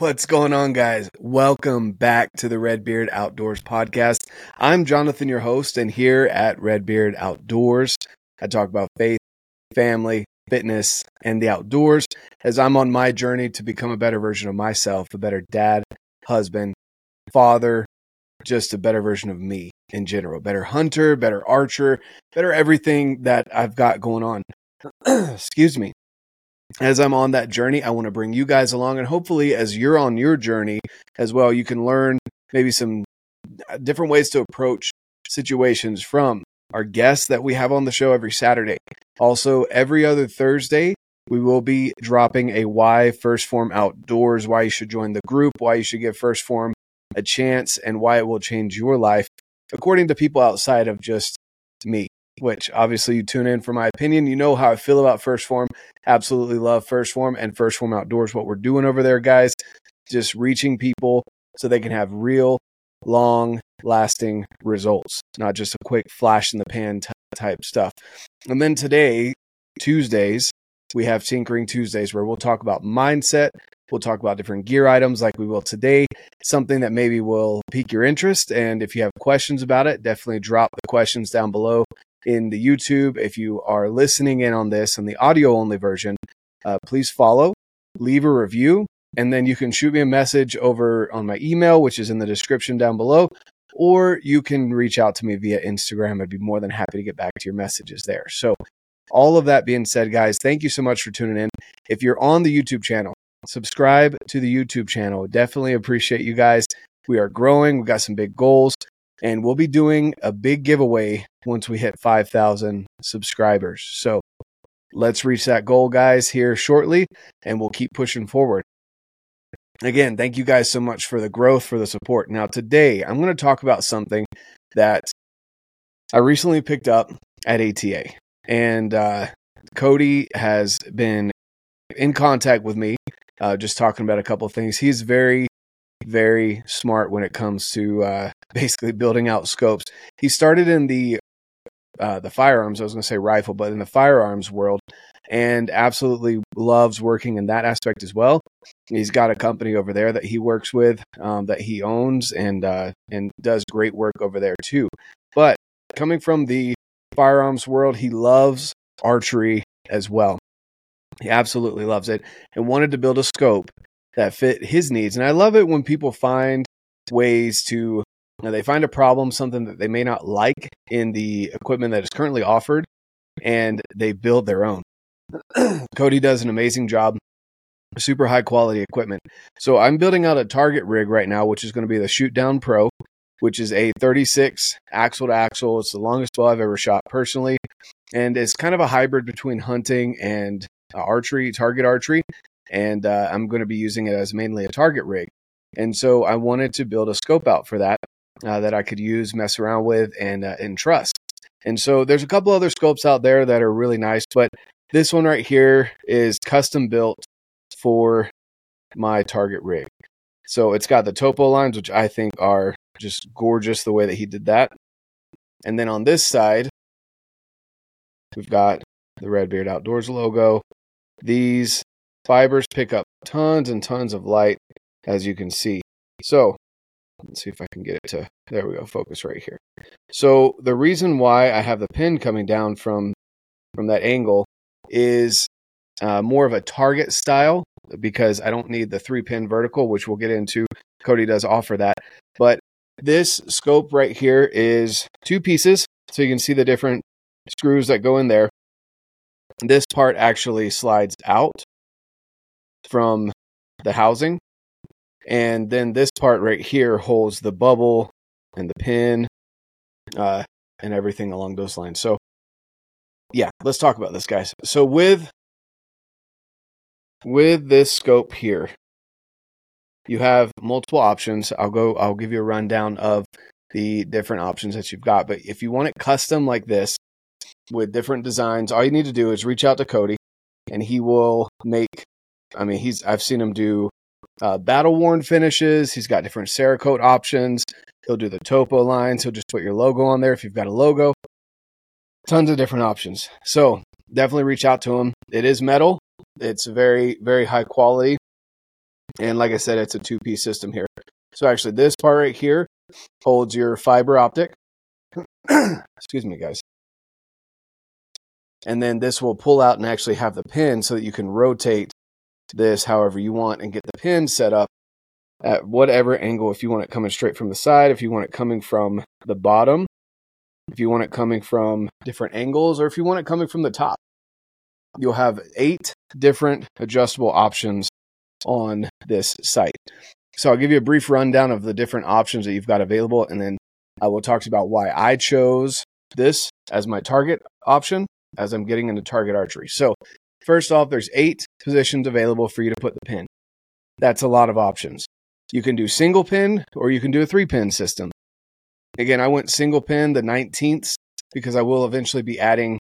[0.00, 1.10] What's going on, guys?
[1.18, 4.28] Welcome back to the Redbeard Outdoors podcast.
[4.56, 7.96] I'm Jonathan, your host, and here at Redbeard Outdoors,
[8.40, 9.18] I talk about faith,
[9.74, 12.06] family, fitness, and the outdoors
[12.44, 15.82] as I'm on my journey to become a better version of myself, a better dad,
[16.26, 16.74] husband,
[17.32, 17.84] father,
[18.44, 21.98] just a better version of me in general, better hunter, better archer,
[22.36, 24.44] better everything that I've got going on.
[25.34, 25.92] Excuse me
[26.80, 28.98] as I'm on that journey, I want to bring you guys along.
[28.98, 30.80] And hopefully, as you're on your journey
[31.16, 32.18] as well, you can learn
[32.52, 33.04] maybe some
[33.68, 34.90] uh, different ways to approach
[35.28, 38.76] situations from our guests that we have on the show every Saturday.
[39.18, 40.94] Also, every other Thursday,
[41.28, 45.54] we will be dropping a why 1st Phorm outdoors, why you should join the group,
[45.58, 46.74] why you should give 1st Phorm
[47.14, 49.28] a chance, and why it will change your life,
[49.72, 51.36] according to people outside of just
[51.84, 52.08] me
[52.40, 54.26] which obviously you tune in for my opinion.
[54.26, 55.68] You know how I feel about 1st Phorm.
[56.06, 59.54] Absolutely love 1st Phorm and 1st Phorm Outdoors, what we're doing over there, guys.
[60.10, 61.24] Just reaching people
[61.56, 62.58] so they can have real,
[63.04, 67.00] long lasting results, not just a quick flash in the pan
[67.34, 67.92] type stuff.
[68.48, 69.34] And then today,
[69.80, 70.50] Tuesdays,
[70.94, 73.50] we have Tinkering Tuesdays where we'll talk about mindset.
[73.90, 76.06] We'll talk about different gear items like we will today,
[76.42, 78.52] something that maybe will pique your interest.
[78.52, 81.84] And if you have questions about it, definitely drop the questions down below
[82.24, 83.16] in the YouTube.
[83.16, 86.16] If you are listening in on this in the audio only version,
[86.64, 87.54] uh, please follow,
[87.98, 91.80] leave a review, and then you can shoot me a message over on my email,
[91.80, 93.28] which is in the description down below,
[93.74, 96.22] or you can reach out to me via Instagram.
[96.22, 98.26] I'd be more than happy to get back to your messages there.
[98.28, 98.54] So,
[99.10, 101.48] all of that being said, guys, thank you so much for tuning in.
[101.88, 103.14] If you're on the YouTube channel,
[103.46, 105.26] subscribe to the YouTube channel.
[105.26, 106.66] Definitely appreciate you guys.
[107.06, 107.78] We are growing.
[107.78, 108.74] We've got some big goals
[109.22, 113.82] and we'll be doing a big giveaway once we hit 5,000 subscribers.
[113.90, 114.20] So
[114.92, 117.06] let's reach that goal, guys, here shortly,
[117.42, 118.62] and we'll keep pushing forward.
[119.82, 122.30] Again, thank you guys so much for the growth, for the support.
[122.30, 124.26] Now, today I'm going to talk about something
[124.74, 125.10] that
[126.12, 127.12] I recently picked up
[127.46, 128.04] at ATA,
[128.46, 129.26] and uh,
[129.74, 131.30] Cody has been
[131.96, 132.96] in contact with me,
[133.40, 134.78] uh, just talking about a couple of things.
[134.78, 135.47] He's very
[136.08, 139.84] very smart when it comes to uh, basically building out scopes.
[140.18, 141.20] He started in the
[142.00, 142.80] uh, the firearms.
[142.80, 144.80] I was going to say rifle, but in the firearms world,
[145.30, 148.40] and absolutely loves working in that aspect as well.
[148.86, 152.64] He's got a company over there that he works with, um, that he owns, and
[152.64, 154.88] uh, and does great work over there too.
[155.34, 155.56] But
[155.96, 156.74] coming from the
[157.14, 160.38] firearms world, he loves archery as well.
[161.20, 162.22] He absolutely loves it
[162.54, 163.70] and wanted to build a scope
[164.18, 165.16] that fit his needs.
[165.16, 166.66] And I love it when people find
[167.10, 168.04] ways to you
[168.42, 172.02] know, they find a problem, something that they may not like in the equipment that
[172.02, 172.84] is currently offered,
[173.42, 174.82] and they build their own.
[175.96, 177.16] Cody does an amazing job,
[177.96, 179.20] super high quality equipment.
[179.60, 182.08] So I'm building out a target rig right now, which is going to be the
[182.08, 182.90] Shoot Down Pro,
[183.38, 185.78] which is a 36 axle to axle.
[185.78, 187.56] It's the longest bow I've ever shot personally,
[188.12, 192.22] and it's kind of a hybrid between hunting and archery, target archery
[192.70, 195.28] and uh, I'm going to be using it as mainly a target rig.
[195.76, 197.98] And so I wanted to build a scope out for that
[198.44, 201.18] uh, that I could use, mess around with, and uh, and trust.
[201.64, 204.48] And so there's a couple other scopes out there that are really nice, but
[204.92, 207.18] this one right here is custom built
[207.76, 208.30] for
[208.96, 209.86] my target rig.
[210.46, 214.14] So it's got the topo lines, which I think are just gorgeous the way that
[214.14, 214.72] he did that.
[215.64, 216.70] And then on this side,
[218.34, 218.82] we've got
[219.20, 220.62] the Redbeard Outdoors logo.
[221.22, 221.82] These
[222.28, 224.58] Fibers pick up tons and tons of light,
[225.06, 225.80] as you can see.
[226.22, 226.58] So
[227.26, 229.56] let's see if I can get it to, there we go, focus right here.
[230.12, 233.14] So the reason why I have the pin coming down from,
[233.74, 234.44] from that angle
[234.90, 235.46] is
[236.02, 237.64] uh, more of a target style
[237.98, 240.66] because I don't need the three pin vertical, which we'll get into.
[241.02, 241.96] Cody does offer that.
[242.38, 242.60] But
[242.98, 245.86] this scope right here is two pieces.
[246.10, 247.00] So you can see the different
[247.48, 248.50] screws that go in there.
[249.60, 251.64] This part actually slides out
[252.88, 253.32] from
[253.84, 254.38] the housing.
[255.28, 258.10] And then this part right here holds the bubble
[258.56, 259.28] and the pin
[260.16, 260.44] uh,
[260.80, 262.00] and everything along those lines.
[262.00, 262.16] So,
[263.32, 264.54] yeah, let's talk about this, guys.
[264.64, 265.30] So with
[267.24, 268.70] with this scope here,
[270.06, 271.52] you have multiple options.
[271.58, 271.94] I'll go.
[271.96, 273.26] I'll give you a rundown of
[273.72, 275.26] the different options that you've got.
[275.26, 276.96] But if you want it custom like this
[277.70, 280.16] with different designs, all you need to do is reach out to Cody,
[280.70, 282.04] and he will make
[282.56, 283.90] I mean, he's I've seen him do
[284.40, 285.92] uh, battle worn finishes.
[285.92, 287.64] He's got different Cerakote options.
[288.06, 289.22] He'll do the topo lines.
[289.22, 291.12] He'll just put your logo on there if you've got a logo.
[292.26, 293.28] Tons of different options.
[293.44, 295.12] So definitely reach out to him.
[295.32, 295.98] It is metal.
[296.40, 298.16] It's very very high quality.
[299.20, 300.86] And like I said, it's a two piece system here.
[301.34, 302.66] So actually, this part right here
[303.24, 304.52] holds your fiber optic.
[305.96, 306.60] Excuse me, guys.
[308.66, 311.28] And then this will pull out and actually have the pin so that you can
[311.28, 311.92] rotate
[312.54, 314.68] this however you want and get the pin set up
[315.42, 316.50] at whatever angle.
[316.50, 319.04] If you want it coming straight from the side, if you want it coming from
[319.26, 319.86] the bottom,
[320.70, 323.62] if you want it coming from different angles, or if you want it coming from
[323.62, 323.96] the top.
[324.98, 327.88] You'll have eight different adjustable options
[328.44, 329.76] on this sight.
[330.36, 333.26] So I'll give you a brief rundown of the different options that you've got available,
[333.26, 333.58] and then
[334.00, 335.84] I will talk to you about why I chose
[336.16, 338.06] this as my target option
[338.36, 339.68] as I'm getting into target archery.
[339.68, 339.94] So
[340.44, 343.26] first off, there's eight positions available for you to put the pin.
[343.98, 345.06] That's a lot of options.
[345.52, 348.10] You can do single pin or you can do a three pin system.
[348.98, 350.94] Again, I went single pin the 19th
[351.32, 352.78] because I will eventually be adding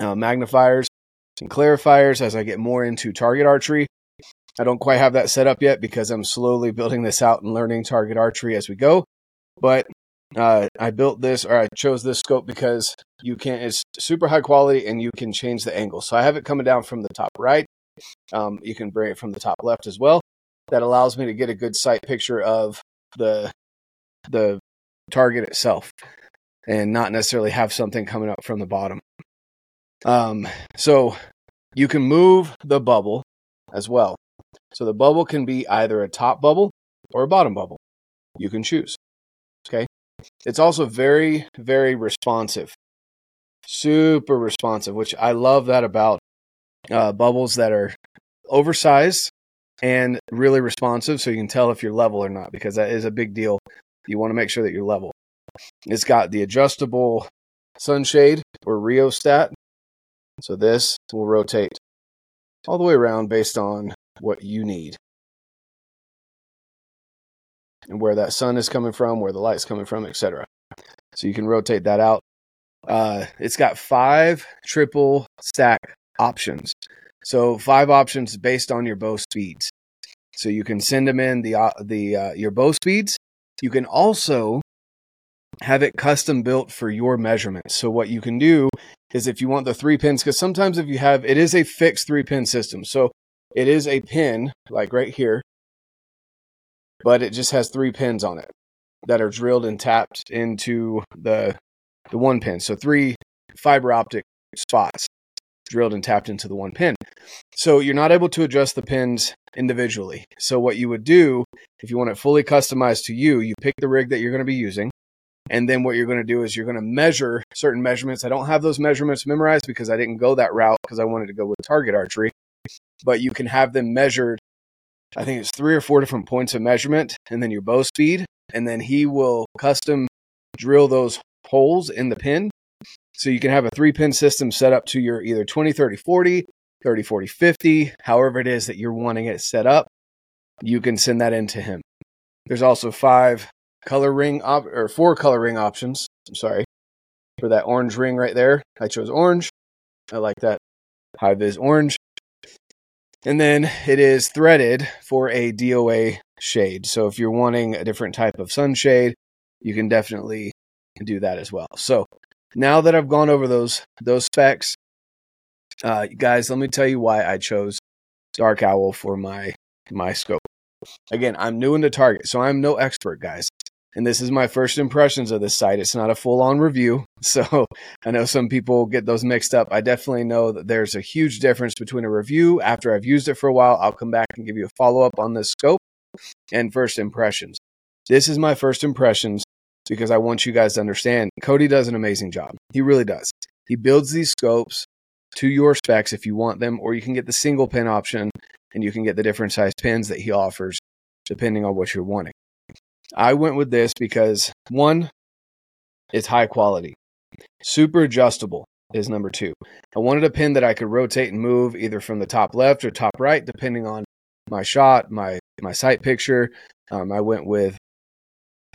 [0.00, 0.86] uh, magnifiers
[1.40, 3.86] and clarifiers as I get more into target archery.
[4.58, 7.54] I don't quite have that set up yet because I'm slowly building this out and
[7.54, 9.04] learning target archery as we go.
[9.60, 9.86] But
[10.36, 14.40] uh, I built this or I chose this scope because you can it's super high
[14.40, 16.00] quality and you can change the angle.
[16.00, 17.66] So I have it coming down from the top right.
[18.32, 20.20] Um, you can bring it from the top left as well.
[20.68, 22.80] That allows me to get a good sight picture of
[23.16, 23.52] the
[24.30, 24.58] the
[25.10, 25.92] target itself
[26.66, 29.00] and not necessarily have something coming up from the bottom.
[30.04, 31.16] Um, so
[31.74, 33.22] you can move the bubble
[33.72, 34.16] as well.
[34.74, 36.70] So the bubble can be either a top bubble
[37.12, 37.78] or a bottom bubble.
[38.38, 38.96] You can choose.
[39.68, 39.86] Okay.
[40.44, 42.74] It's also very, very responsive.
[43.66, 46.18] Super responsive, which I love that about
[46.90, 47.94] uh, bubbles that are
[48.48, 49.30] oversized
[49.82, 53.04] and really responsive so you can tell if you're level or not because that is
[53.04, 53.58] a big deal.
[54.06, 55.12] You want to make sure that you're level.
[55.86, 57.28] It's got the adjustable
[57.78, 59.52] sunshade or rheostat.
[60.40, 61.78] So this will rotate
[62.66, 64.96] all the way around based on what you need
[67.88, 70.44] and where that sun is coming from, where the light's coming from, etc.
[71.14, 72.20] So you can rotate that out.
[72.86, 76.72] Uh, it's got five triple stack options.
[77.24, 79.70] So five options based on your bow speeds.
[80.34, 83.16] So you can send them in the uh, the uh, your bow speeds.
[83.60, 84.62] You can also
[85.60, 87.76] have it custom built for your measurements.
[87.76, 88.68] So what you can do
[89.12, 91.62] is if you want the three pins, because sometimes if you have it is a
[91.62, 92.84] fixed three pin system.
[92.84, 93.12] So
[93.54, 95.42] it is a pin like right here
[97.04, 98.50] but it just has three pins on it
[99.06, 101.56] that are drilled and tapped into the
[102.10, 102.60] the one pin.
[102.60, 103.16] So three
[103.56, 104.24] fiber optic
[104.56, 105.06] spots
[105.68, 106.94] drilled and tapped into the one pin.
[107.54, 110.24] So you're not able to adjust the pins individually.
[110.38, 111.44] So what you would do
[111.80, 114.40] if you want it fully customized to you, you pick the rig that you're going
[114.40, 114.90] to be using.
[115.50, 118.24] And then what you're going to do is you're going to measure certain measurements.
[118.24, 121.26] I don't have those measurements memorized because I didn't go that route because I wanted
[121.26, 122.30] to go with target archery.
[123.04, 124.38] But you can have them measured
[125.16, 128.24] I think it's three or four different points of measurement, and then your bow speed,
[128.52, 130.08] and then he will custom
[130.56, 132.50] drill those holes in the pin.
[133.14, 135.96] So you can have a three pin system set up to your either 20, 30,
[135.96, 136.44] 40,
[136.82, 139.86] 30, 40, 50, however it is that you're wanting it set up.
[140.62, 141.82] You can send that in to him.
[142.46, 143.48] There's also five
[143.84, 146.06] color ring op- or four color ring options.
[146.28, 146.64] I'm sorry
[147.38, 148.62] for that orange ring right there.
[148.80, 149.50] I chose orange.
[150.12, 150.58] I like that
[151.18, 151.96] high vis orange.
[153.24, 156.86] And then it is threaded for a DOA shade.
[156.86, 159.14] So if you're wanting a different type of sunshade,
[159.60, 160.52] you can definitely
[161.04, 161.68] do that as well.
[161.76, 162.06] So
[162.54, 164.74] now that I've gone over those those specs,
[165.84, 167.78] uh, guys, let me tell you why I chose
[168.34, 169.54] Dark Owl for my
[169.90, 170.40] my scope.
[171.12, 173.48] Again, I'm new into Target, so I'm no expert, guys
[173.94, 175.78] and this is my first impressions of this sight.
[175.78, 177.04] It's not a full on review.
[177.24, 177.66] So
[178.04, 179.68] I know some people get those mixed up.
[179.70, 183.34] I definitely know that there's a huge difference between a review after I've used it
[183.34, 183.78] for a while.
[183.80, 185.78] I'll come back and give you a follow up on this scope
[186.52, 187.58] and first impressions.
[188.08, 189.44] This is my first impressions
[189.88, 192.56] because I want you guys to understand Cody does an amazing job.
[192.72, 193.30] He really does.
[193.68, 194.84] He builds these scopes
[195.36, 198.30] to your specs if you want them, or you can get the single pin option
[198.74, 200.80] and you can get the different size pins that he offers
[201.26, 202.32] depending on what you're wanting.
[203.14, 205.10] I went with this because one,
[206.12, 206.94] it's high quality.
[207.62, 208.64] Super adjustable
[208.94, 209.52] is number two.
[209.96, 212.84] I wanted a pin that I could rotate and move either from the top left
[212.84, 214.04] or top right, depending on
[214.50, 216.50] my shot, my my sight picture.
[216.90, 217.76] Um, I went with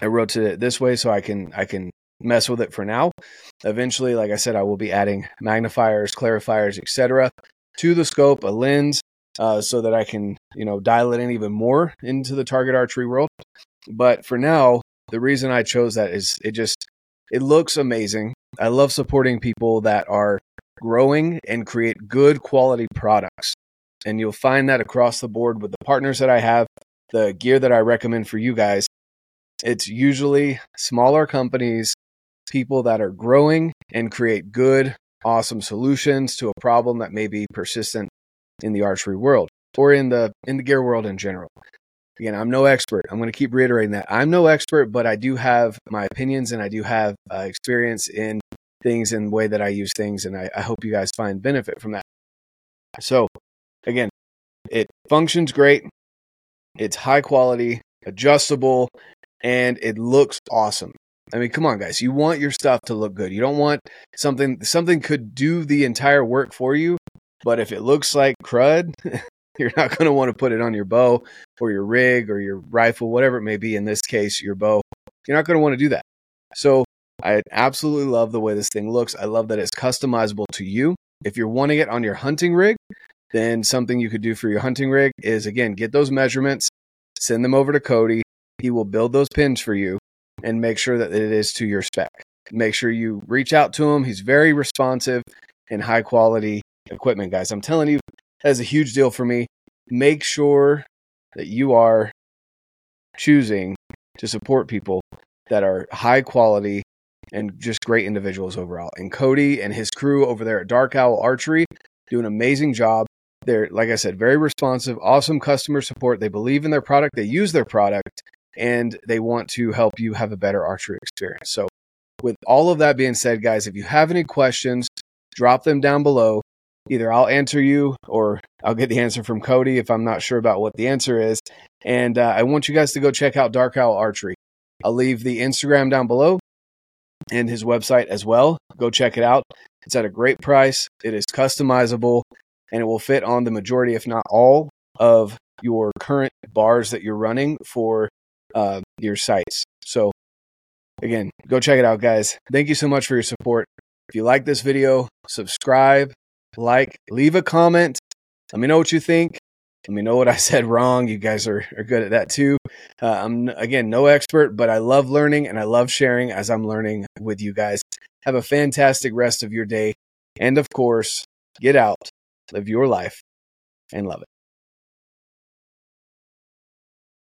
[0.01, 1.91] I rotated it this way so I can I can
[2.21, 3.11] mess with it for now.
[3.63, 7.31] Eventually, like I said, I will be adding magnifiers, clarifiers, etc.
[7.77, 9.01] to the scope, a lens,
[9.39, 12.75] uh, so that I can you know dial it in even more into the target
[12.75, 13.29] archery world.
[13.87, 16.87] But for now, the reason I chose that is it just
[17.31, 18.33] it looks amazing.
[18.59, 20.39] I love supporting people that are
[20.81, 23.53] growing and create good quality products.
[24.05, 26.67] And you'll find that across the board with the partners that I have,
[27.11, 28.87] the gear that I recommend for you guys.
[29.63, 31.93] It's usually smaller companies,
[32.49, 37.47] people that are growing and create good, awesome solutions to a problem that may be
[37.53, 38.09] persistent
[38.61, 41.49] in the archery world or in the in the gear world in general.
[42.19, 43.05] Again, I'm no expert.
[43.11, 44.05] I'm going to keep reiterating that.
[44.09, 48.09] I'm no expert, but I do have my opinions and I do have uh, experience
[48.09, 48.41] in
[48.83, 50.25] things and the way that I use things.
[50.25, 52.03] And I, I hope you guys find benefit from that.
[52.99, 53.27] So,
[53.85, 54.09] again,
[54.69, 55.83] it functions great.
[56.77, 58.89] It's high quality, adjustable,
[59.41, 60.93] and it looks awesome.
[61.33, 62.01] I mean, come on, guys.
[62.01, 63.31] You want your stuff to look good.
[63.31, 63.81] You don't want
[64.15, 66.97] something, something could do the entire work for you.
[67.43, 68.93] But if it looks like crud,
[69.59, 71.23] you're not going to want to put it on your bow
[71.59, 73.75] or your rig or your rifle, whatever it may be.
[73.75, 74.81] In this case, your bow.
[75.27, 76.03] You're not going to want to do that.
[76.55, 76.85] So
[77.23, 79.15] I absolutely love the way this thing looks.
[79.15, 80.95] I love that it's customizable to you.
[81.25, 82.77] If you're wanting it on your hunting rig,
[83.33, 86.69] then something you could do for your hunting rig is again, get those measurements,
[87.19, 88.21] send them over to Cody.
[88.59, 89.99] He will build those pins for you
[90.43, 92.09] and make sure that it is to your spec.
[92.51, 94.03] Make sure you reach out to him.
[94.03, 95.23] He's very responsive
[95.69, 97.51] and high quality equipment, guys.
[97.51, 97.99] I'm telling you,
[98.43, 99.47] that's a huge deal for me.
[99.89, 100.85] Make sure
[101.35, 102.11] that you are
[103.17, 103.75] choosing
[104.17, 105.01] to support people
[105.49, 106.83] that are high quality
[107.31, 108.91] and just great individuals overall.
[108.97, 111.65] And Cody and his crew over there at Dark Owl Archery
[112.09, 113.07] do an amazing job.
[113.45, 116.19] They're, like I said, very responsive, awesome customer support.
[116.19, 118.21] They believe in their product, they use their product,
[118.57, 121.51] and they want to help you have a better archery experience.
[121.51, 121.67] So,
[122.21, 124.87] with all of that being said, guys, if you have any questions,
[125.35, 126.41] drop them down below.
[126.89, 130.37] Either I'll answer you or I'll get the answer from Cody if I'm not sure
[130.37, 131.39] about what the answer is.
[131.83, 134.35] And uh, I want you guys to go check out Dark Owl Archery.
[134.83, 136.39] I'll leave the Instagram down below
[137.31, 138.57] and his website as well.
[138.77, 139.43] Go check it out.
[139.85, 140.87] It's at a great price.
[141.03, 142.23] It is customizable
[142.71, 147.01] and it will fit on the majority, if not all, of your current bars that
[147.01, 148.09] you're running for
[148.53, 149.63] uh, your sights.
[149.83, 150.11] So,
[151.01, 152.37] again, go check it out, guys.
[152.51, 153.65] Thank you so much for your support.
[154.09, 156.13] If you like this video, subscribe,
[156.57, 157.99] like, leave a comment.
[158.51, 159.37] Let me know what you think.
[159.87, 161.07] Let me know what I said wrong.
[161.07, 162.57] You guys are, are good at that too.
[163.01, 166.67] Uh, I'm, again, no expert, but I love learning and I love sharing as I'm
[166.67, 167.81] learning with you guys.
[168.23, 169.93] Have a fantastic rest of your day.
[170.39, 171.23] And of course,
[171.61, 172.09] get out,
[172.51, 173.21] live your life,
[173.93, 174.27] and love it.